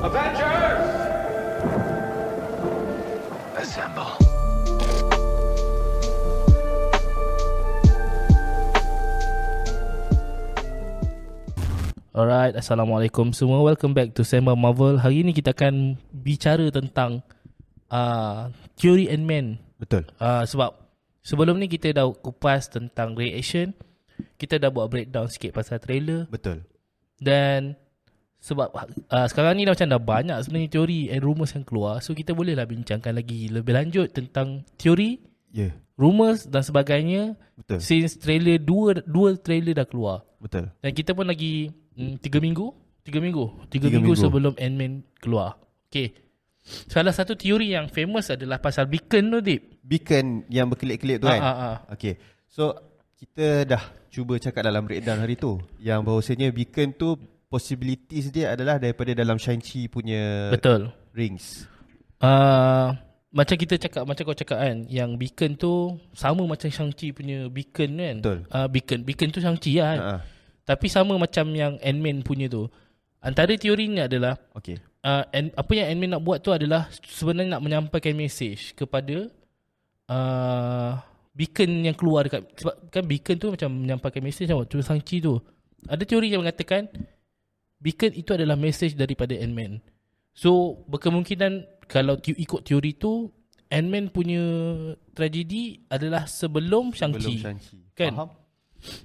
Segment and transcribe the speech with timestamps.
[0.00, 0.84] Avengers!
[3.52, 4.12] Assemble.
[12.16, 13.60] Alright, Assalamualaikum semua.
[13.60, 14.96] Welcome back to Sema Marvel.
[14.96, 17.20] Hari ini kita akan bicara tentang
[17.92, 18.48] uh,
[18.80, 19.60] Theory and Man.
[19.76, 20.08] Betul.
[20.16, 20.72] Uh, sebab
[21.20, 23.76] sebelum ni kita dah kupas tentang reaction.
[24.40, 26.24] Kita dah buat breakdown sikit pasal trailer.
[26.32, 26.64] Betul.
[27.16, 27.74] Dan
[28.38, 28.70] sebab
[29.10, 31.98] uh, sekarang ni dah macam dah banyak sebenarnya teori and rumours yang keluar.
[32.04, 35.18] So kita bolehlah bincangkan lagi lebih lanjut tentang teori.
[35.56, 35.72] Yeah.
[35.96, 37.40] rumours dan sebagainya.
[37.56, 37.80] Betul.
[37.80, 40.28] Since trailer, dua, dua trailer dah keluar.
[40.36, 40.68] Betul.
[40.84, 42.66] Dan kita pun lagi mm, tiga minggu
[43.06, 44.22] Tiga minggu Tiga, Tiga minggu, minggu.
[44.22, 45.56] sebelum Ant-Man keluar
[45.88, 46.12] Okay
[46.66, 51.38] Salah satu teori yang famous adalah pasal beacon tu Dip Beacon yang berkelip-kelip tu kan.
[51.38, 51.76] ah, ah.
[51.94, 52.18] Okay.
[52.50, 52.74] So
[53.16, 57.16] kita dah cuba cakap dalam breakdown hari tu yang bahawasanya beacon tu
[57.48, 61.64] possibilities dia adalah daripada dalam Shang-Chi punya Betul rings.
[62.20, 62.92] uh,
[63.32, 65.72] Macam kita cakap Macam kau cakap kan Yang beacon tu
[66.12, 68.38] Sama macam Shang-Chi punya beacon kan Betul.
[68.50, 70.20] uh, Beacon Beacon tu Shang-Chi lah kan ah.
[70.66, 72.68] Tapi sama macam yang Ant-Man punya tu
[73.22, 74.76] Antara teori ni adalah Okay.
[75.02, 79.30] uh, and, apa yang Ant-Man nak buat tu adalah sebenarnya nak menyampaikan mesej kepada
[80.10, 80.92] uh,
[81.36, 85.36] beacon yang keluar dekat sebab kan beacon tu macam menyampaikan mesej macam waktu Shang-Chi tu.
[85.84, 86.88] Ada teori yang mengatakan
[87.76, 89.84] beacon itu adalah mesej daripada Ant-Man.
[90.32, 93.28] So berkemungkinan kalau tu, ikut teori tu
[93.68, 94.42] Ant-Man punya
[95.12, 97.20] tragedi adalah sebelum Shang-Chi.
[97.20, 97.78] Belum Shang-Chi.
[97.92, 98.12] Kan?
[98.16, 98.30] Faham?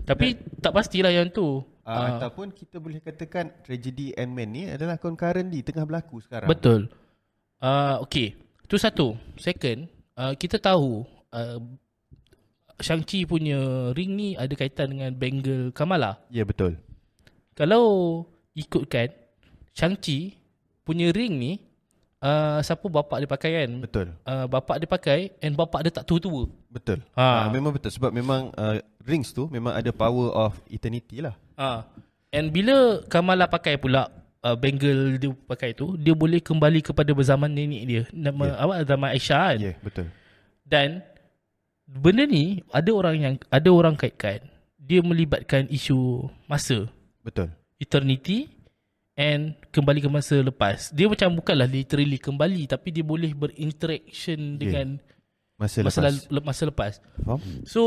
[0.07, 1.59] Tapi tak pastilah yang tu.
[1.81, 6.47] Uh, Ah, ataupun kita boleh katakan tragedi Ant-Man ni adalah concurrently tengah berlaku sekarang.
[6.47, 6.87] Betul.
[7.57, 8.37] Uh, okay.
[8.63, 9.17] Itu satu.
[9.35, 11.57] Second, uh, kita tahu uh,
[12.81, 16.17] Shang-Chi punya ring ni ada kaitan dengan bangle Kamala.
[16.33, 16.81] Ya betul.
[17.53, 18.25] Kalau
[18.57, 19.13] ikutkan,
[19.77, 20.35] Shang-Chi
[20.83, 21.51] punya ring ni,
[22.21, 23.69] uh, siapa bapak dia pakai kan?
[23.85, 24.07] Betul.
[24.25, 26.49] Uh, bapak dia pakai and bapak dia tak tua-tua.
[26.69, 27.05] Betul.
[27.17, 27.47] Ha.
[27.47, 31.35] Ah, memang betul sebab memang uh, rings tu memang ada power of eternity lah.
[31.57, 31.85] Uh.
[32.31, 34.07] And bila Kamala pakai pula
[34.41, 38.01] uh, bangle dia pakai tu, dia boleh kembali kepada berzaman nenek dia.
[38.15, 38.63] Nama yeah.
[38.63, 39.57] awak zaman Aisyah kan?
[39.59, 40.07] Ya, yeah, betul.
[40.63, 40.87] Dan
[41.91, 44.39] benda ni ada orang yang ada orang kaitkan
[44.91, 46.89] dia melibatkan isu masa,
[47.23, 47.53] Betul.
[47.79, 48.51] eternity
[49.15, 50.91] and kembali ke masa lepas.
[50.91, 54.99] Dia macam bukanlah literally kembali tapi dia boleh berinteraction dengan
[55.55, 56.41] Masa, masa lepas.
[56.41, 56.93] masa lepas.
[57.21, 57.39] Faham?
[57.69, 57.81] So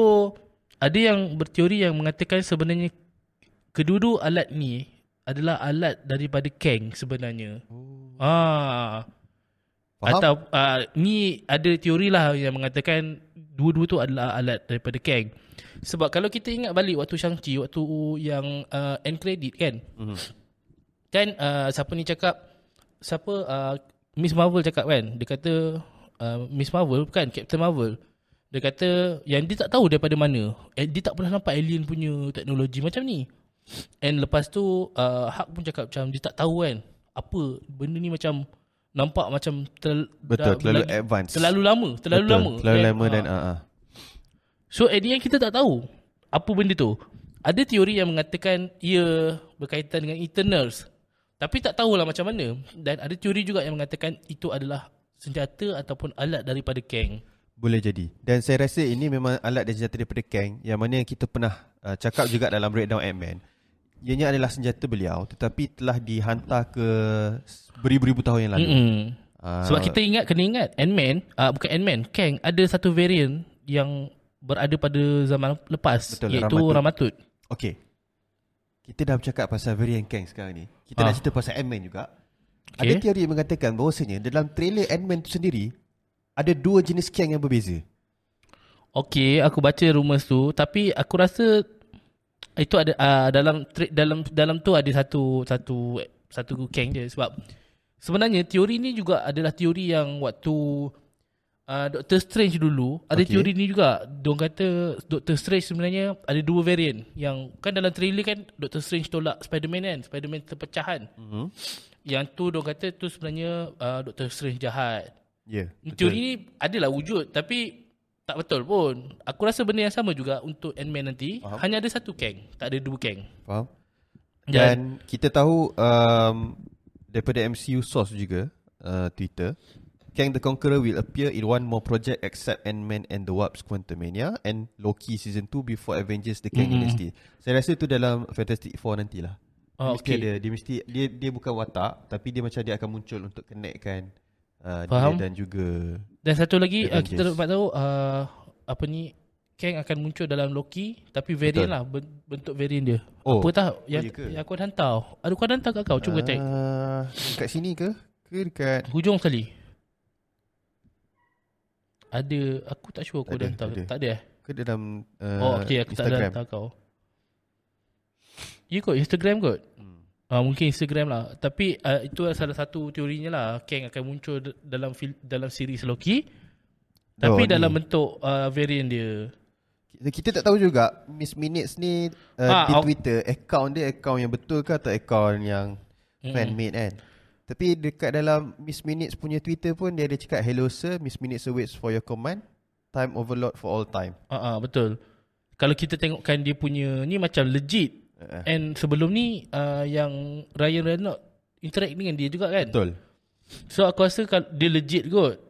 [0.78, 2.94] ada yang berteori yang mengatakan sebenarnya
[3.74, 4.86] kedua-dua alat ni
[5.26, 7.66] adalah alat daripada Kang sebenarnya.
[7.68, 8.14] Oh.
[8.22, 9.04] Ah.
[10.04, 10.20] Faham?
[10.20, 15.32] Atau uh, ni ada teori lah yang mengatakan dua-dua tu adalah alat daripada Kang.
[15.84, 17.82] Sebab kalau kita ingat balik waktu Shang-Chi, waktu
[18.20, 19.80] yang uh, end credit kan.
[19.96, 20.16] Mhm.
[21.12, 22.34] Kan uh, siapa ni cakap,
[22.98, 23.74] siapa uh,
[24.18, 25.14] Miss Marvel cakap kan.
[25.18, 25.52] Dia kata
[26.18, 27.98] uh, Miss Marvel bukan Captain Marvel.
[28.54, 30.54] Dia kata yang dia tak tahu daripada mana.
[30.78, 33.26] Eh, dia tak pernah nampak alien punya teknologi macam ni.
[33.98, 36.78] And lepas tu uh, Hulk pun cakap macam dia tak tahu kan.
[37.14, 38.46] Apa benda ni macam
[38.94, 41.30] nampak macam terl, Betul, dah- terlalu lagi- advance.
[41.34, 42.52] Terlalu lama, terlalu Betul, lama.
[42.56, 42.86] Terlalu kan?
[42.86, 43.34] lama dan Ah.
[43.34, 43.44] ah.
[43.44, 43.58] ah.
[44.70, 45.82] So at the end kita tak tahu
[46.28, 46.94] apa benda tu.
[47.40, 50.88] Ada teori yang mengatakan ia berkaitan dengan Eternals.
[51.36, 52.56] Tapi tak tahulah macam mana.
[52.72, 57.20] Dan ada teori juga yang mengatakan itu adalah senjata ataupun alat daripada Kang.
[57.54, 58.08] Boleh jadi.
[58.18, 61.52] Dan saya rasa ini memang alat dan senjata daripada Kang yang mana kita pernah
[61.84, 63.38] uh, cakap juga dalam breakdown Ant-Man.
[64.00, 66.86] Ianya adalah senjata beliau tetapi telah dihantar ke
[67.80, 68.66] beribu-ribu tahun yang lalu.
[68.66, 68.96] Mm-mm.
[69.38, 74.08] Ah, Sebab kita ingat kena ingat Ant-Man, uh, bukan Ant-Man, Kang ada satu variant yang
[74.40, 76.72] berada pada zaman lepas Betul, iaitu Ramatut.
[76.72, 77.12] Ramatut.
[77.52, 77.74] Okey.
[78.84, 80.64] Kita dah bercakap pasal variant Kang sekarang ni.
[80.84, 81.08] Kita Ah.
[81.08, 82.08] nak cerita pasal Ant-Man juga.
[82.76, 82.80] Okey.
[82.80, 85.72] Ada teori yang mengatakan bahawasanya dalam trailer Ant-Man tu sendiri
[86.32, 87.80] ada dua jenis Kang yang berbeza.
[88.92, 91.66] Okey, aku baca rumours tu tapi aku rasa
[92.54, 95.98] itu ada uh, dalam dalam dalam tu ada satu satu
[96.30, 97.10] satu keng je.
[97.10, 97.34] Sebab
[97.98, 100.54] sebenarnya teori ni juga adalah teori yang waktu
[101.66, 103.30] uh, Doctor Strange dulu ada Okey.
[103.34, 104.06] teori ni juga.
[104.06, 107.02] Dong kata Doctor Strange sebenarnya ada dua variant.
[107.18, 110.00] Yang kan dalam trailer kan Doctor Strange tolak Spider-Man kan?
[110.06, 111.00] Spider-Man terpecahan.
[111.18, 111.46] Mhm.
[112.04, 115.08] yang tu dong kata tu sebenarnya uh, Doctor Strange jahat.
[115.48, 115.72] Ya.
[115.80, 117.32] Yeah, Teori ni adalah wujud.
[117.32, 117.83] Tapi
[118.24, 118.94] tak betul pun.
[119.24, 121.40] Aku rasa benda yang sama juga untuk Ant-Man nanti.
[121.44, 121.58] Faham.
[121.60, 123.20] Hanya ada satu keng, tak ada dua keng.
[123.44, 123.68] Faham?
[124.44, 124.78] Dan, Dan
[125.08, 126.36] kita tahu um,
[127.08, 128.52] daripada MCU source juga
[128.84, 129.56] uh, Twitter
[130.14, 134.38] Kang the Conqueror will appear in one more project except Ant-Man and the Wasp Quantumania
[134.46, 136.86] and Loki season 2 before Avengers the Kang Mhm.
[136.86, 137.10] Dynasty.
[137.42, 139.34] Saya rasa itu dalam Fantastic Four nantilah.
[139.74, 140.22] Oh, mesti okay.
[140.22, 140.32] ada.
[140.38, 144.14] Dia mesti dia dia bukan watak tapi dia macam dia akan muncul untuk connectkan
[144.64, 145.14] uh, dia Faham.
[145.20, 148.22] dan juga Dan satu lagi uh, kita dapat tahu uh,
[148.64, 149.12] apa ni
[149.54, 151.74] Kang akan muncul dalam Loki tapi variant Betul.
[151.78, 152.98] lah ben- bentuk variant dia.
[153.22, 153.38] Oh.
[153.38, 154.24] Apa tak yang, ya ke?
[154.34, 154.94] yang aku dah hantar.
[155.22, 155.98] Ada kau dah hantar kat kau?
[156.02, 156.20] Cuba.
[156.26, 157.02] Uh,
[157.38, 157.94] kat sini ke?
[158.26, 159.54] Ke dekat Hujung sekali.
[162.10, 163.66] Ada aku tak sure aku Tak dah hantar.
[163.70, 163.84] tak ada.
[163.86, 164.20] Tak ada eh?
[164.44, 164.80] ke dalam
[165.24, 166.28] uh, oh okey aku tak ada Instagram.
[166.28, 166.66] hantar kau.
[168.66, 169.60] Ya kot Instagram kot.
[169.78, 169.93] Hmm.
[170.34, 171.38] Uh, mungkin Instagram lah.
[171.38, 173.46] Tapi uh, itu salah satu teorinya lah.
[173.62, 176.26] Kang akan muncul dalam fil- dalam series Loki.
[177.14, 177.76] Tapi Oh, dalam ni.
[177.78, 179.30] bentuk uh, variant dia.
[179.94, 184.32] Kita, tak tahu juga Miss Minutes ni uh, Ah, di Twitter account dia account yang
[184.34, 185.78] betul ke atau account yang
[186.18, 186.34] Mm-mm.
[186.34, 186.92] fan made kan.
[187.46, 191.46] Tapi dekat dalam Miss Minutes punya Twitter pun dia ada cakap hello sir Miss Minutes
[191.46, 192.42] awaits for your command.
[192.90, 194.18] Time overload for all time.
[194.26, 194.98] Ah uh, betul.
[195.54, 198.03] Kalau kita tengokkan dia punya ni macam legit.
[198.24, 201.22] Uh, And sebelum ni uh, yang Ryan Reynolds
[201.64, 202.68] interact dengan dia juga kan.
[202.68, 202.90] betul.
[203.68, 205.40] So aku rasa dia legit kot.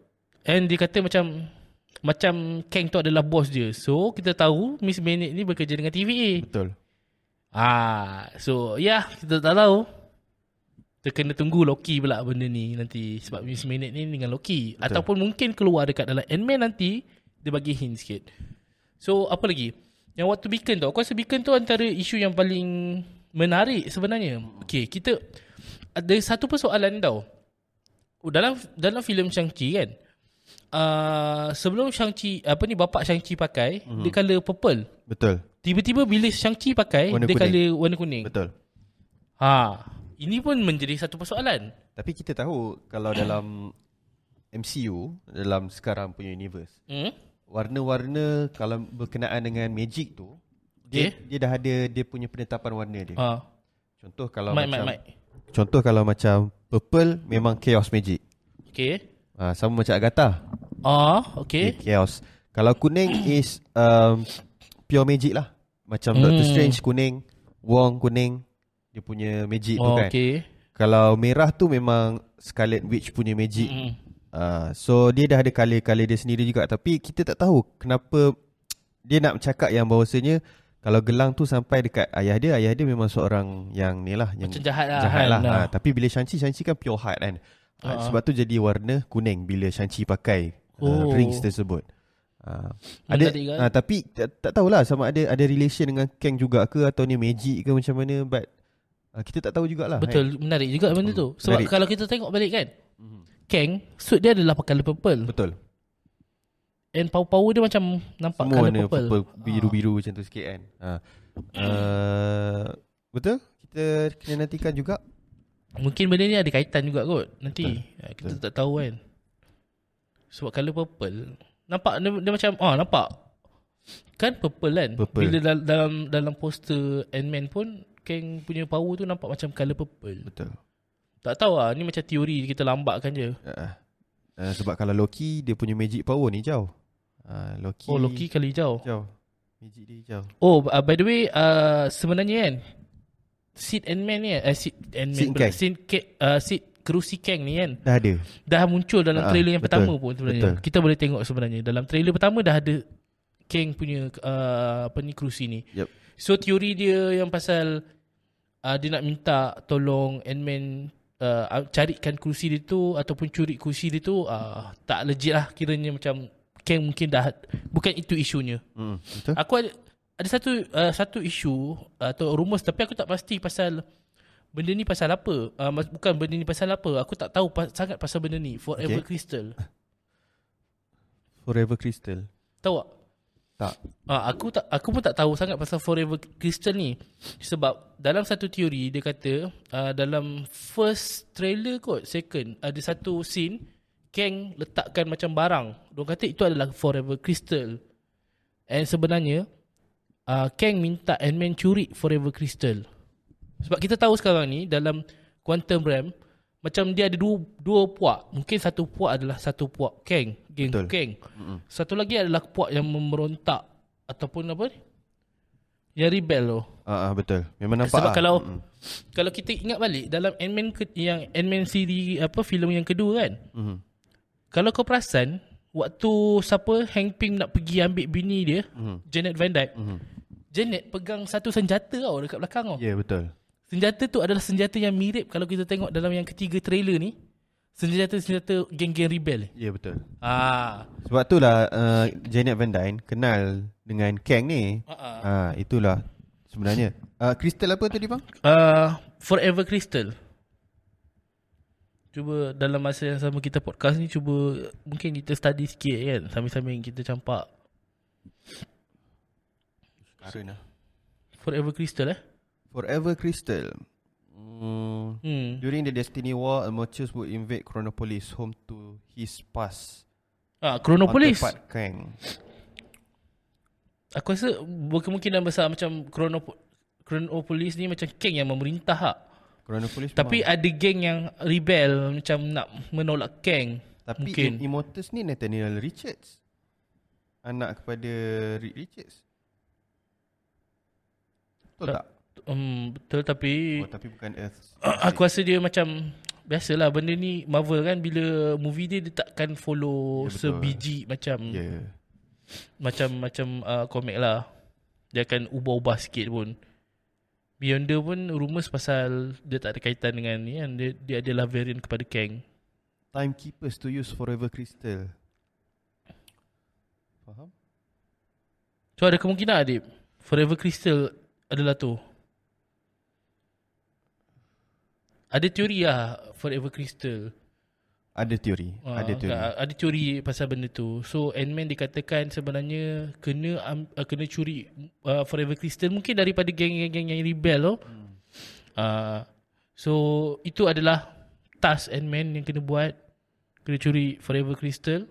[0.44, 1.48] And dia kata macam
[2.04, 3.72] macam Kang tu adalah bos dia.
[3.72, 6.44] So kita tahu Miss Bennett ni bekerja dengan TVA.
[6.44, 6.68] Betul.
[7.54, 9.86] Ah, so ya yeah, kita tak tahu.
[11.00, 14.84] Kita kena tunggu Loki pula benda ni nanti sebab Miss Bennett ni dengan Loki Betul.
[14.84, 17.04] ataupun mungkin keluar dekat dalam Ant-Man nanti
[17.44, 18.32] dia bagi hint sikit.
[18.96, 19.72] So apa lagi?
[20.14, 23.02] Yang waktu Beacon tu, aku rasa Beacon tu antara isu yang paling
[23.34, 24.42] menarik sebenarnya.
[24.62, 25.18] Okay, kita
[25.90, 27.26] ada satu persoalan tau.
[28.22, 29.90] Oh, dalam dalam filem Shang-Chi kan.
[30.74, 34.02] Uh, sebelum Shang-Chi apa ni bapak Shang-Chi pakai, mm-hmm.
[34.06, 34.80] dia colour purple.
[35.06, 35.42] Betul.
[35.60, 37.42] Tiba-tiba bila Shang-Chi pakai, Warna dia kuning.
[37.42, 38.24] colour warna kuning.
[38.26, 38.48] Betul.
[39.42, 39.82] Ha,
[40.22, 41.74] ini pun menjadi satu persoalan.
[41.94, 43.74] Tapi kita tahu kalau dalam
[44.54, 47.10] MCU dalam sekarang punya universe Hmm?
[47.46, 50.36] Warna-warna kalau berkenaan dengan magic tu
[50.84, 51.26] dia Okay.
[51.26, 53.16] dia dah ada dia punya penetapan warna dia.
[53.16, 53.42] Ha.
[53.98, 55.00] Contoh kalau Mic, mic, macam mic.
[55.50, 56.36] contoh kalau macam
[56.68, 58.20] purple memang chaos magic.
[58.70, 59.00] Okay.
[59.34, 60.44] Ah sama macam Agatha.
[60.84, 61.74] Ah, Okay.
[61.74, 61.90] okay.
[61.90, 62.20] Chaos.
[62.52, 64.22] Kalau kuning is um,
[64.84, 65.50] pure magic lah.
[65.84, 66.48] Macam Doctor Hmm.
[66.48, 67.14] Strange kuning,
[67.60, 68.40] Wong kuning
[68.88, 70.06] dia punya magic tu Oh, kan.
[70.06, 70.46] okay.
[70.70, 73.66] Kalau merah tu memang Scarlet Witch punya magic.
[73.66, 73.90] Mm.
[74.34, 78.34] Uh, so dia dah ada color-color dia sendiri juga tapi kita tak tahu kenapa
[79.06, 80.42] dia nak cakap yang bahawasanya
[80.80, 84.50] kalau gelang tu sampai dekat ayah dia, ayah dia memang seorang yang ni lah yang
[84.50, 85.30] Macam jahat lah, jahat kan?
[85.30, 85.40] lah.
[85.40, 85.54] Nah.
[85.56, 87.34] Ha, tapi bila Shang-Chi, Shang-Chi kan pure heart kan.
[87.78, 88.02] Uh, Ah.
[88.02, 91.14] sebab tu jadi warna kuning bila Shang-Chi pakai uh, Oh.
[91.14, 91.86] rings tersebut.
[92.42, 92.68] Uh,
[93.06, 93.38] ada kan?
[93.56, 97.14] uh, tapi tak, tak tahulah sama ada ada relation dengan Kang juga ke atau ni
[97.14, 98.44] magic ke macam mana but
[99.14, 100.02] uh, kita tak tahu jugalah.
[100.02, 101.32] Betul, menarik juga benda tu.
[101.38, 101.68] Sebab Menarik.
[101.70, 102.66] kalau kita tengok balik kan,
[102.98, 103.20] Mhm.
[103.44, 105.28] Kang, suit dia adalah pakai purple.
[105.28, 105.50] Betul.
[106.94, 109.08] And power-power dia macam nampak Semua warna purple.
[109.10, 110.60] purple, biru-biru macam tu sikit kan.
[110.78, 110.90] Ha.
[111.58, 112.64] Uh,
[113.10, 113.42] betul?
[113.66, 115.02] Kita kena nantikan juga.
[115.74, 117.66] Mungkin benda ni ada kaitan juga kot nanti.
[117.66, 117.98] Betul.
[117.98, 118.94] Ha, kita tak tahu kan.
[120.30, 121.34] Sebab colour purple.
[121.66, 123.08] Nampak dia, dia macam ah nampak.
[124.14, 124.90] Kan purple kan?
[124.94, 125.22] Purple.
[125.26, 130.30] Bila dalam dalam, dalam poster Ant-Man pun Kang punya power tu nampak macam colour purple.
[130.30, 130.54] Betul.
[131.24, 133.32] Tak tahu lah, ni macam teori kita lambatkan je.
[133.40, 133.72] Uh,
[134.36, 136.68] uh, sebab kalau Loki, dia punya magic power ni jauh.
[137.24, 138.76] Uh, Loki, Oh, Loki kali jauh.
[138.84, 139.08] jauh.
[139.56, 140.26] Magic dia jauh.
[140.36, 142.54] Oh, uh, by the way, uh, sebenarnya kan,
[143.56, 144.74] Sid Ant-Man ni kan, uh, Sid
[145.32, 145.52] pula, Kang.
[145.56, 148.12] Sid, Ke- uh, Sid Kerusi Kang ni kan, Dah ada.
[148.44, 150.42] dah muncul dalam Ah, trailer yang betul, pertama pun sebenarnya.
[150.44, 150.54] betul.
[150.60, 151.60] Kita boleh tengok sebenarnya.
[151.64, 152.76] Dalam trailer pertama dah ada
[153.48, 155.64] Kang punya uh, apa ni kerusi ni.
[155.72, 155.88] Yep.
[156.20, 157.80] So teori dia yang pasal
[158.60, 164.02] uh, dia nak minta tolong Ant-Man uh, carikan kerusi dia tu ataupun curi kerusi dia
[164.02, 166.26] tu uh, tak legit lah kiranya macam
[166.64, 167.28] Kang mungkin dah
[167.68, 168.56] bukan itu isunya.
[168.72, 169.36] Hmm, betul?
[169.36, 169.68] Aku ada
[170.16, 173.84] ada satu uh, satu isu uh, atau rumus tapi aku tak pasti pasal
[174.48, 175.52] benda ni pasal apa.
[175.60, 177.04] Uh, bukan benda ni pasal apa.
[177.04, 178.56] Aku tak tahu pas, sangat pasal benda ni.
[178.56, 179.12] Forever Okay.
[179.12, 179.52] Crystal.
[181.44, 182.24] Forever Crystal.
[182.64, 182.88] Tahu tak?
[183.54, 183.74] Tak.
[184.10, 186.98] Ah, aku tak aku pun tak tahu sangat pasal Forever Crystal ni
[187.38, 193.62] sebab dalam satu teori dia kata uh, dalam first trailer kot second ada satu scene
[194.14, 195.66] Kang letakkan macam barang.
[195.90, 197.82] Dia kata itu adalah Forever Crystal.
[198.70, 199.42] And sebenarnya
[200.30, 202.86] uh, Kang minta Ant-Man curi Forever Crystal.
[203.66, 205.02] Sebab kita tahu sekarang ni dalam
[205.42, 206.14] Quantum Realm
[206.64, 208.32] macam dia ada dua dua puak.
[208.32, 210.86] Mungkin satu puak adalah satu puak Kang, geng Betul.
[210.88, 211.10] Kang.
[211.68, 213.68] Satu lagi adalah puak yang memberontak
[214.08, 214.78] ataupun apa ni?
[215.94, 216.60] Yang rebel tu.
[216.84, 217.44] Ah, ah, betul.
[217.60, 218.16] Memang nampak Sebab lah.
[218.16, 218.60] kalau Mm-mm.
[219.14, 223.32] kalau kita ingat balik dalam Ant-Man ke, yang Ant-Man siri apa filem yang kedua kan.
[223.54, 223.76] Mhm.
[224.50, 225.38] Kalau kau perasan
[225.70, 228.96] waktu siapa Hank Pym nak pergi ambil bini dia, Mhm.
[229.06, 229.72] Janet Van Dyne.
[229.76, 229.96] Mhm.
[230.50, 232.78] Janet pegang satu senjata tau dekat belakang tau.
[232.78, 233.30] Ya, yeah, betul.
[233.68, 237.16] Senjata tu adalah senjata yang mirip kalau kita tengok dalam yang ketiga trailer ni.
[237.74, 239.50] Senjata-senjata geng-geng rebel.
[239.58, 239.98] Ya yeah, betul.
[240.22, 240.86] Ah.
[241.10, 244.86] Sebab itulah uh, Janet Van Dyne kenal dengan Kang ni.
[244.86, 245.18] Uh-uh.
[245.26, 246.06] Ah, itulah
[246.54, 246.94] sebenarnya.
[247.18, 248.22] Uh, Crystal apa tadi bang?
[248.46, 250.14] Uh, Forever Crystal.
[252.14, 256.78] Cuba dalam masa yang sama kita podcast ni cuba mungkin kita study sikit kan sambil-sambil
[256.78, 257.50] kita campak
[260.22, 260.60] Sekarang lah.
[261.42, 262.18] Forever Crystal eh.
[262.74, 263.70] Forever Crystal.
[264.34, 265.22] Hmm.
[265.22, 265.62] Hmm.
[265.62, 270.02] During the Destiny War, Almochus would invade Chronopolis, home to his past.
[270.58, 271.38] Ah, Chronopolis.
[271.38, 271.96] Counterpart Kang.
[274.12, 276.58] Aku rasa berkemungkinan besar macam Chronop-
[277.02, 279.18] Chronopolis ni macam geng yang memerintah hak.
[279.64, 280.50] Chronopolis Tapi memang.
[280.50, 283.78] ada geng yang rebel macam nak menolak Kang.
[284.02, 284.50] Tapi mungkin.
[284.56, 286.38] Im- Immortus ni Nathaniel Richards.
[287.40, 288.10] Anak kepada
[288.58, 289.20] Rick Richards.
[291.74, 292.06] Betul Tak- tak?
[292.44, 294.76] Um, betul tapi Oh, tapi bukan Earth.
[295.08, 296.12] aku rasa dia macam
[296.44, 300.40] biasalah benda ni Marvel kan bila movie dia dia takkan follow Ya, betul.
[300.42, 301.62] sebiji macam Ya.
[301.62, 301.84] Yeah.
[302.76, 304.44] macam macam uh, komik lah.
[305.08, 306.52] Dia akan ubah-ubah sikit pun.
[307.56, 310.70] Beyonder pun rumours pasal dia tak ada kaitan dengan ni kan.
[310.76, 312.42] Dia, dia adalah variant kepada Kang.
[313.08, 315.06] Timekeepers to use Forever Crystal.
[317.24, 317.48] Faham?
[318.94, 319.82] So ada kemungkinan Adib
[320.20, 321.08] Forever Crystal
[321.46, 321.94] adalah tu
[325.34, 327.34] Ada teori lah Forever Crystal
[328.14, 328.70] Ada teori.
[328.86, 329.34] Ah, ada teori.
[329.34, 334.70] Ada teori pasal benda tu So Ant-Man dikatakan sebenarnya Kena um, uh, kena curi
[335.02, 338.14] uh, Forever Crystal Mungkin daripada geng-geng yang rebel tu Hmm.
[338.78, 339.20] uh,
[339.74, 339.92] So
[340.46, 341.10] itu adalah
[341.58, 342.94] Task Ant-Man yang kena buat
[343.66, 345.02] Kena curi Forever Crystal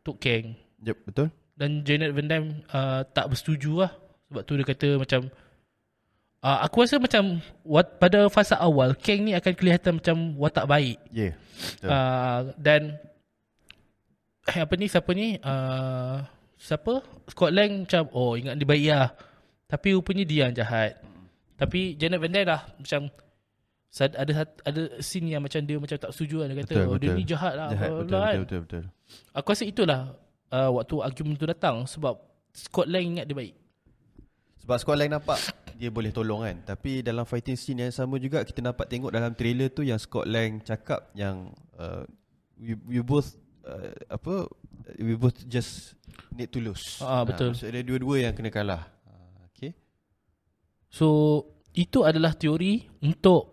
[0.00, 1.28] Untuk Kang Yep, betul.
[1.56, 3.92] dan Janet Van Dyne uh, tak bersetuju lah
[4.28, 5.20] sebab tu dia kata macam
[6.46, 10.98] uh, aku rasa macam wat, pada fasa awal Kang ni akan kelihatan macam watak baik
[11.10, 11.32] Ya.
[11.32, 11.34] Yeah.
[11.56, 11.88] Betul.
[11.90, 12.80] uh, dan
[14.46, 16.22] eh, apa ni siapa ni uh,
[16.54, 19.10] siapa Scott Lang macam oh ingat dia baik lah
[19.66, 21.02] tapi rupanya dia yang jahat
[21.58, 23.10] tapi Janet Van Dyne lah macam
[23.96, 27.08] ada ada scene yang macam dia macam tak setuju lah dia kata betul, oh, dia
[27.08, 27.16] betul.
[27.16, 28.20] ni jahat lah Jahat, betul, kan.
[28.20, 28.84] betul, betul, betul.
[29.32, 30.00] Aku rasa itulah
[30.52, 32.20] uh, waktu argument tu datang sebab
[32.52, 33.54] Scott Lang ingat dia baik.
[34.64, 35.38] Sebab squad lain nampak
[35.76, 36.56] dia boleh tolong kan.
[36.64, 40.24] Tapi dalam fighting scene yang sama juga kita dapat tengok dalam trailer tu yang Scott
[40.24, 42.02] Lang cakap yang uh,
[42.56, 43.36] we, we both
[43.68, 44.48] uh, apa
[44.96, 45.94] we both just
[46.32, 46.98] need to lose.
[47.04, 47.52] Ah, betul.
[47.52, 48.88] maksudnya dua-dua yang kena kalah.
[49.04, 49.76] Ah, okay.
[50.88, 51.06] So
[51.76, 53.52] itu adalah teori untuk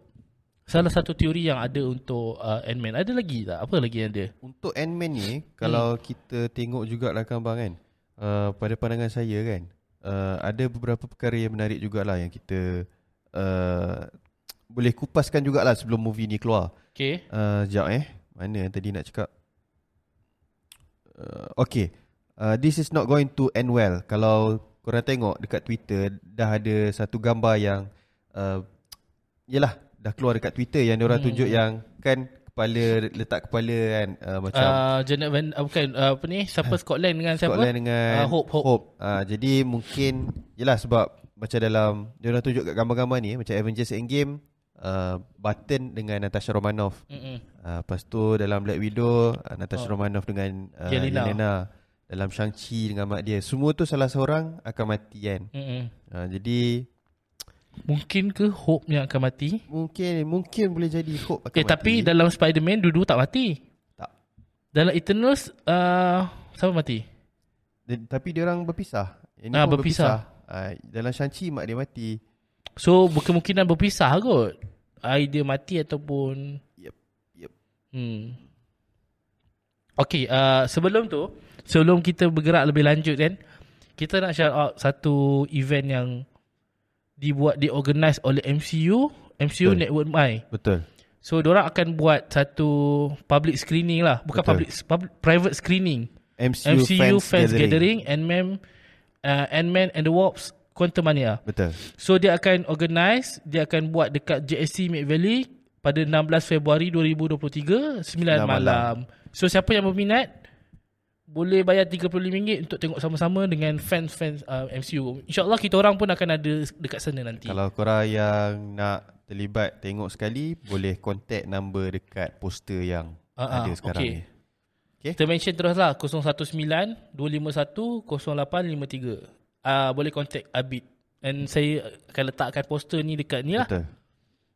[0.63, 2.96] salah satu teori yang ada untuk uh, Ant-Man.
[2.96, 3.60] Ada lagi tak?
[3.68, 4.25] Apa lagi yang ada?
[4.39, 5.44] Untuk Ant-Man ni Hmm.
[5.60, 7.74] kalau kita tengok juga lah kan bang kan.
[8.13, 9.68] Uh, pada pandangan saya kan
[10.03, 12.86] uh, ada beberapa perkara yang menarik jugalah yang kita
[13.33, 14.05] uh,
[14.69, 16.75] boleh kupaskan jugalah sebelum movie ni keluar.
[16.93, 17.25] Okay.
[17.31, 18.03] Uh, sekejap eh.
[18.33, 19.29] Mana yang tadi nak cakap?
[21.17, 21.93] Uh, okay.
[22.33, 24.01] Uh, this is not going to end well.
[24.10, 27.81] Kalau korang tengok dekat Twitter, dah ada satu gambar yang...
[28.33, 28.65] Uh,
[29.45, 31.27] yelah, dah keluar dekat Twitter yang diorang Hmm.
[31.29, 34.62] tunjuk yang kan kepala, letak kepala kan uh, macam...
[34.69, 36.39] Uh, Janet Van uh, bukan uh, apa ni?
[36.45, 37.57] Siapa Scott Lang dengan siapa?
[37.57, 38.65] Scotland dengan Ah, Hope, Hope.
[38.69, 38.86] Hope.
[39.01, 41.91] Uh, jadi mungkin yelah sebab macam dalam
[42.22, 44.38] dia orang tunjuk kat gambar-gambar ni macam Avengers Endgame
[44.77, 47.01] uh, Button dengan Natasha Romanoff.
[47.10, 47.41] Mm-mm.
[47.65, 49.98] Uh, lepas tu dalam Black Widow uh, Natasha Oh.
[49.98, 51.25] Romanoff dengan uh, Yelena.
[51.25, 51.53] Yelena.
[52.05, 53.41] Dalam Shang-Chi dengan mak dia.
[53.41, 55.50] Semua tu salah seorang akan mati kan.
[55.50, 55.89] Mm-mm.
[56.13, 56.86] Uh, jadi
[57.84, 59.60] Mungkin ke Hope yang akan mati?
[59.65, 61.72] mungkin mungkin boleh jadi Hope akan Eh mati.
[61.74, 63.58] tapi dalam Spider-Man dua-dua tak mati.
[63.94, 64.12] tak.
[64.70, 66.22] Dalam Eternals uh,
[66.53, 67.01] siapa mati?
[67.84, 69.18] Dia- tapi dia orang berpisah.
[69.38, 70.24] Ini Ah, pun berpisah.
[70.46, 72.22] Uh, dalam Shang-Chi mak dia mati.
[72.74, 74.53] So berkemungkinan berpisah kot.
[75.03, 76.96] Either mati ataupun Yep.
[77.36, 77.51] Yep.
[77.92, 78.22] Hmm.
[79.94, 81.30] Okay, uh, sebelum tu,
[81.62, 83.38] sebelum kita bergerak lebih lanjut kan,
[83.94, 86.08] kita nak shout out satu event yang
[87.17, 89.79] dibuat, diorganize oleh MCU, MCU Betul.
[89.79, 90.32] Network My.
[90.50, 90.77] Betul.
[91.24, 92.70] So, diorang akan buat satu
[93.32, 94.20] public screening lah.
[94.27, 94.51] Bukan Betul.
[94.51, 96.12] public, public, private screening.
[96.36, 97.62] MCU, MCU Fans, Fans, Gathering.
[97.63, 98.46] Gathering, Ant-Man,
[99.24, 101.39] uh, Ant-Man and the Wasp, Quantumania.
[101.48, 101.72] Betul.
[101.96, 105.48] So dia akan organize, dia akan buat dekat JSC Mid Valley
[105.79, 106.12] pada 16
[106.43, 108.48] Februari 2023 9 malam.
[108.50, 108.96] malam.
[109.32, 110.42] So siapa yang berminat
[111.33, 115.25] boleh bayar RM35 untuk tengok sama-sama dengan fans-fans uh, MCU.
[115.25, 117.49] InsyaAllah kita orang pun akan ada dekat sana nanti.
[117.49, 123.73] Kalau korang yang nak terlibat tengok sekali boleh contact number dekat poster yang Ah, ada
[123.73, 124.13] ah, sekarang okay.
[124.13, 124.21] ni.
[125.01, 125.11] Okay.
[125.17, 129.65] Kita mention terus lah 019 251 0853.
[129.65, 130.85] Uh, boleh contact Abid.
[131.23, 133.65] And saya akan letakkan poster ni dekat ni lah.
[133.67, 133.89] Betul.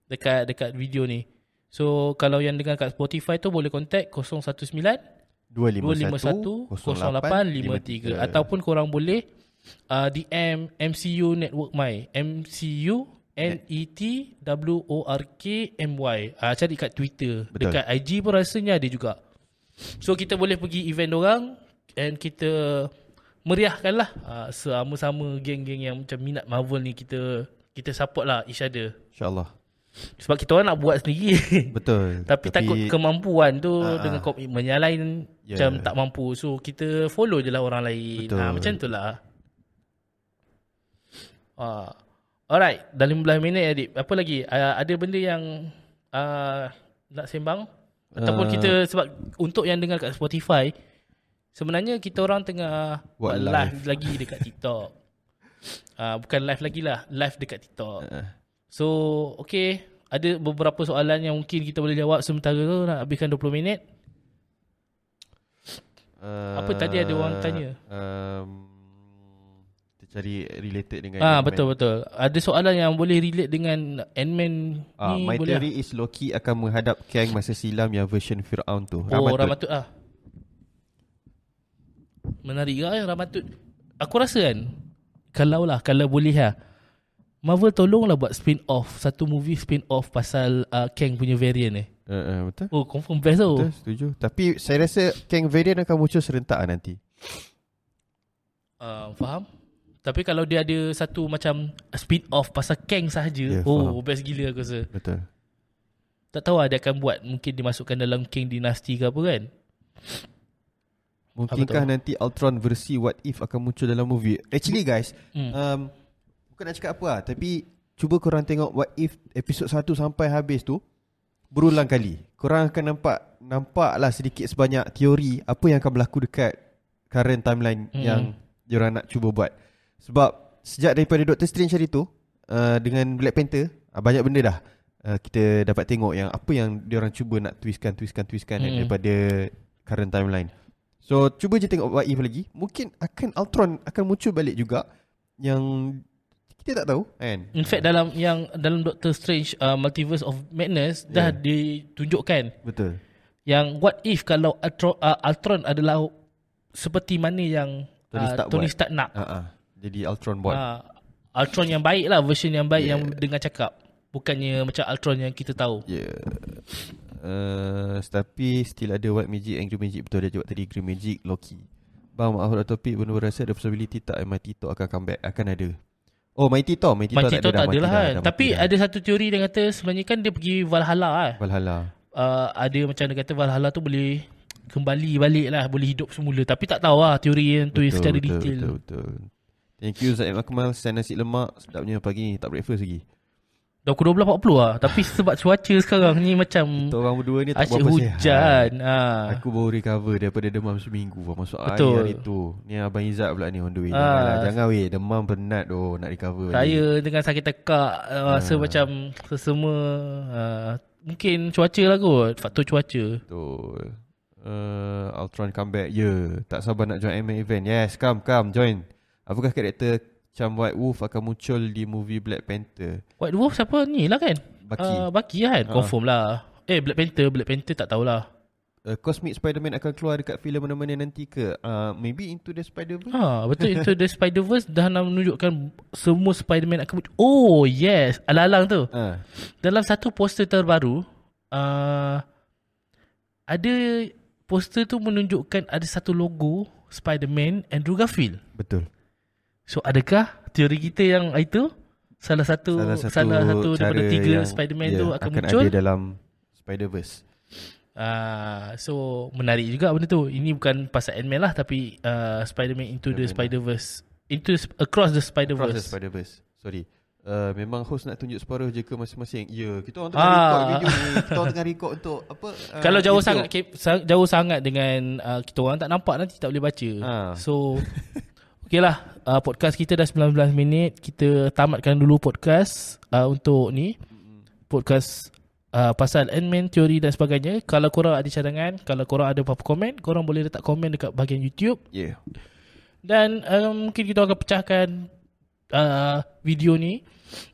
[0.08, 1.26] dekat dekat video ni.
[1.68, 4.80] So kalau yang dengar kat Spotify tu boleh contact 019
[5.52, 9.26] 251 0853 ataupun korang boleh
[9.90, 16.34] uh, DM MCU Network My MCU N E T W O R K M Y.
[16.42, 17.46] Ah uh, cari kat Twitter.
[17.54, 17.70] Betul.
[17.70, 19.22] Dekat IG pun rasanya ada juga.
[20.02, 21.42] So kita boleh pergi event orang
[21.94, 22.50] and kita
[23.46, 27.46] meriahkan lah uh, sama-sama geng-geng yang macam minat Marvel ni kita
[27.78, 28.98] kita support lah each other.
[29.14, 29.54] InsyaAllah.
[30.18, 31.70] Sebab kita orang nak buat sendiri.
[31.70, 32.22] Betul.
[32.30, 33.98] Tapi, takut kemampuan tu ah.
[33.98, 35.02] dengan komitmen yang lain
[35.48, 35.56] Ya.
[35.56, 36.36] macam tak mampu.
[36.36, 38.28] So kita follow je lah orang lain.
[38.28, 38.36] Betul.
[38.38, 39.16] Ha, macam tu lah.
[41.56, 41.90] Ah.
[42.48, 43.88] Alright, dalam 15 minit adik.
[43.92, 44.44] Apa lagi?
[44.44, 45.68] Uh, ada benda yang
[46.12, 46.72] uh,
[47.10, 47.68] nak sembang?
[48.12, 48.52] Ataupun Ah.
[48.52, 50.72] kita sebab untuk yang dengar kat Spotify
[51.52, 53.52] sebenarnya kita orang tengah Buat live.
[53.52, 53.82] live.
[53.84, 54.88] lagi dekat TikTok.
[55.96, 58.00] uh, bukan live lagi lah, live dekat TikTok.
[58.08, 58.37] Ah.
[58.78, 58.86] So,
[59.42, 59.82] okay.
[60.08, 63.82] Ada beberapa soalan yang mungkin kita boleh jawab sementara tu nak habiskan 20 minit.
[66.22, 67.76] Uh, Apa tadi ada orang tanya?
[67.92, 68.70] Um,
[69.98, 71.46] kita cari related dengan Ah Ant-Man.
[71.52, 71.96] betul betul.
[72.16, 74.54] Ada soalan yang boleh relate dengan Ant-Man
[74.96, 75.60] Ah, ni my boleh.
[75.60, 79.04] theory is Loki akan menghadap Kang masa silam yang version Fir'aun tu.
[79.04, 79.42] Oh, Ramatut.
[79.44, 79.86] Ramatut ah.
[82.48, 83.44] Menarik eh, Ramatut?
[84.00, 84.72] Aku rasa kan
[85.36, 86.56] kalau lah kalau boleh lah
[87.48, 91.84] Marvel tolonglah buat spin off satu movie spin off pasal uh, Kang punya variant ni.
[92.04, 92.68] Uh, uh, betul.
[92.70, 93.56] Oh confirm best tau.
[93.56, 94.06] Betul, setuju.
[94.20, 97.00] Tapi saya rasa Kang variant akan muncul serentak lah nanti.
[98.78, 99.48] Uh, faham?
[100.04, 104.04] Tapi kalau dia ada satu macam spin off pasal Kang sahaja, Ya, oh faham.
[104.04, 104.84] best gila aku rasa.
[104.88, 105.20] Betul.
[106.28, 109.42] Tak tahu lah dia akan buat mungkin dimasukkan dalam King Dynasty ke apa kan?
[111.32, 111.90] Mungkinkah tu?
[111.90, 114.42] nanti Ultron versi What If akan muncul dalam movie?
[114.50, 115.52] Actually guys, Hmm.
[115.54, 115.82] um,
[116.58, 117.20] bukan nak cakap apa lah.
[117.22, 117.50] Tapi
[117.94, 120.82] cuba korang tengok What If episod 1 sampai habis tu.
[121.48, 122.18] Berulang kali.
[122.34, 126.58] Korang akan nampak nampak lah sedikit sebanyak teori apa yang akan berlaku dekat
[127.08, 128.02] current timeline Hmm.
[128.02, 128.22] yang
[128.66, 129.54] diorang nak cuba buat.
[130.02, 132.04] Sebab sejak daripada Doctor Strange hari tu
[132.50, 134.58] uh, dengan Black Panther uh, banyak benda dah
[135.08, 138.74] uh, kita dapat tengok yang apa yang diorang cuba nak twistkan twistkan twistkan Hmm.
[138.84, 139.14] daripada
[139.86, 140.50] current timeline.
[141.00, 142.50] So cuba je tengok What If lagi.
[142.52, 144.84] Mungkin akan Ultron akan muncul balik juga
[145.40, 145.96] yang
[146.68, 147.48] kita tak tahu kan.
[147.56, 151.40] In fact dalam yang dalam Doctor Strange uh, Multiverse of Madness dah Yeah.
[151.40, 153.00] ditunjukkan Betul.
[153.48, 156.04] yang what if kalau Ultron, uh, Ultron adalah
[156.76, 158.76] seperti mana yang Tony uh, Stark Tony buat.
[158.76, 159.10] Stark nak.
[159.16, 159.46] Ah uh
[159.80, 160.56] Jadi Ultron buat.
[160.60, 160.80] Uh,
[161.38, 163.00] Ultron yang baik lah version yang baik Yeah.
[163.00, 163.72] yang dengar cakap.
[164.12, 165.88] Bukannya macam Ultron yang kita tahu.
[165.88, 166.04] Ya.
[166.04, 166.20] Yeah.
[167.18, 171.18] Uh, tapi still ada white magic and green magic betul dia jawab tadi green magic
[171.24, 171.64] Loki.
[172.18, 175.70] Bang maaf topik benar rasa ada possibility tak Mighty Thor akan comeback akan ada.
[176.38, 178.14] Oh Mighty Thor, Mighty, Mighty Thor tak ada lah dah, kan.
[178.22, 181.34] Tapi ada satu teori dia kata sebenarnya kan dia pergi Valhalla lah.
[181.42, 181.78] Valhalla.
[182.14, 184.22] uh, ada macam dia kata Valhalla tu boleh
[184.68, 188.36] kembali balik lah boleh hidup semula tapi tak tahu lah teori yang tu secara betul,
[188.36, 189.10] detail Betul, betul.
[189.78, 193.00] Thank you Zaid Akmal Send nasi lemak Sedapnya pagi ni Tak breakfast lagi
[193.88, 194.74] dah pukul 12.40 lah.
[194.84, 199.32] Tapi sebab cuaca sekarang ni macam Kita orang berdua ni tak berapa hujan sihat ah.
[199.40, 201.24] Aku baru recover Daripada demam seminggu.
[201.24, 201.96] Masuk Betul.
[201.96, 202.52] hari, hari tu.
[202.68, 203.96] Ni Abang Izzat pula ni On the way.
[203.96, 204.86] Janganlah Jangan weh.
[204.92, 208.60] Demam penat tu Nak recover saya dengan sakit tekak uh, rasa Ah.
[208.60, 208.88] macam
[209.38, 209.76] semua
[210.34, 210.70] uh,
[211.08, 213.04] mungkin cuaca lah kot faktor cuaca.
[213.24, 213.82] Betul.
[214.44, 216.24] Uh, Ultron comeback Ya yeah.
[216.52, 217.64] Tak sabar nak join Ant-Man event.
[217.64, 218.84] Yes come come join.
[219.24, 223.02] Apakah karakter Macam White Wolf akan muncul di movie Black Panther.
[223.18, 224.38] White Wolf siapa ni lah kan?
[224.70, 224.86] Bucky.
[224.86, 225.66] Uh, Bucky lah kan?
[225.66, 225.74] Ah.
[225.74, 226.26] confirm lah.
[226.70, 228.30] Eh Black Panther Black Panther tak tahulah.
[228.86, 231.58] Uh, Cosmic Spider-Man akan keluar dekat filem mana-mana nanti ke?
[231.66, 233.10] Uh, Maybe Into the Spider-Verse.
[233.18, 233.82] Ha, betul.
[233.82, 237.14] Itu The Spider-Verse dah nak menunjukkan semua Spider-Man akan muncul.
[237.18, 238.22] Oh, yes.
[238.30, 238.82] Alang-alang tu.
[238.94, 239.18] Ah,
[239.58, 241.02] Dalam satu poster terbaru,
[241.50, 242.22] uh,
[243.50, 243.74] ada
[244.46, 248.38] poster tu menunjukkan ada satu logo Spider-Man Andrew Garfield.
[248.54, 248.86] Betul
[249.68, 251.68] So, adakah teori kita yang itu
[252.18, 255.62] salah satu salah satu, salah satu daripada tiga Spider-Man ya, tu akan, akan muncul?
[255.62, 256.00] ada dalam
[256.56, 257.14] Spider-Verse
[257.98, 258.94] Uh, so
[259.34, 260.30] menarik juga benda tu.
[260.30, 263.34] Ini bukan pasal Ant-Man lah tapi uh, Spider-Man into the Spider-Man
[263.74, 263.90] Spider-Verse.
[264.30, 265.74] Into across the Spider-Verse.
[265.74, 266.84] Across the Spider-Verse Sorry
[267.28, 270.24] Uh, memang host nak tunjuk suara je ke masing-masing Ya Kita orang Ah.
[270.24, 273.68] tengah record video ni Kita orang tengah record untuk Apa uh, Kalau jauh YouTube.
[273.76, 276.90] sangat jauh sangat dengan uh, kita orang tak nampak nanti tak boleh baca.
[277.04, 277.32] Ah.
[277.36, 277.76] So
[278.68, 281.00] okeylah uh, podcast kita dah 19 minit.
[281.00, 283.96] Kita tamatkan dulu podcast uh, untuk ni.
[284.68, 285.32] Podcast
[285.72, 287.64] uh, pasal Ant-Man teori dan sebagainya.
[287.64, 291.40] Kalau korang ada cadangan, kalau korang ada apa-apa komen, korang boleh letak komen dekat bahagian
[291.40, 292.20] YouTube yeah.
[293.00, 294.88] dan uh, mungkin kita akan pecahkan
[295.72, 297.08] uh, video ni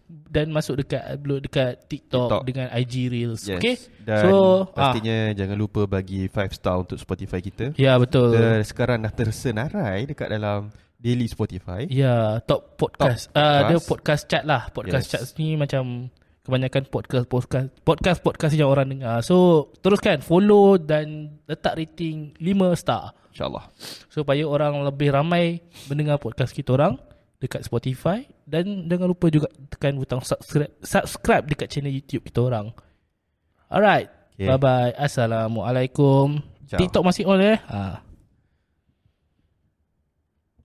[0.10, 2.42] dan masuk dekat upload dekat TikTok, TikTok.
[2.50, 3.46] dengan IG Reels.
[3.46, 3.62] Yes.
[3.62, 3.76] Okay?
[4.02, 7.70] Dan so, pastinya jangan lupa bagi 5 star untuk Spotify kita.
[7.70, 8.34] ah, ya betul.
[8.34, 11.84] Kita sekarang dah tersenarai dekat dalam daily Spotify.
[11.92, 13.28] Ya, top podcast.
[13.30, 13.88] Top Ah, dia podcast.
[13.92, 14.72] podcast chat lah.
[14.72, 15.12] Podcast Yes.
[15.12, 16.08] chat ni macam
[16.44, 19.20] kebanyakan podcast podcast podcast podcast yang orang dengar.
[19.20, 23.12] So, teruskan follow dan letak rating 5 star.
[23.34, 23.66] InsyaAllah.
[24.08, 25.58] supaya orang lebih ramai
[25.90, 27.02] mendengar podcast kita orang
[27.42, 32.70] dekat Spotify dan jangan lupa juga tekan butang subscribe subscribe dekat channel YouTube kita orang.
[33.68, 34.08] Alright.
[34.38, 34.46] Okay.
[34.48, 34.94] Bye bye.
[34.94, 36.46] Assalamualaikum.
[36.70, 36.78] Ciao.
[36.78, 37.58] TikTok masih on eh?
[37.68, 38.13] Ha.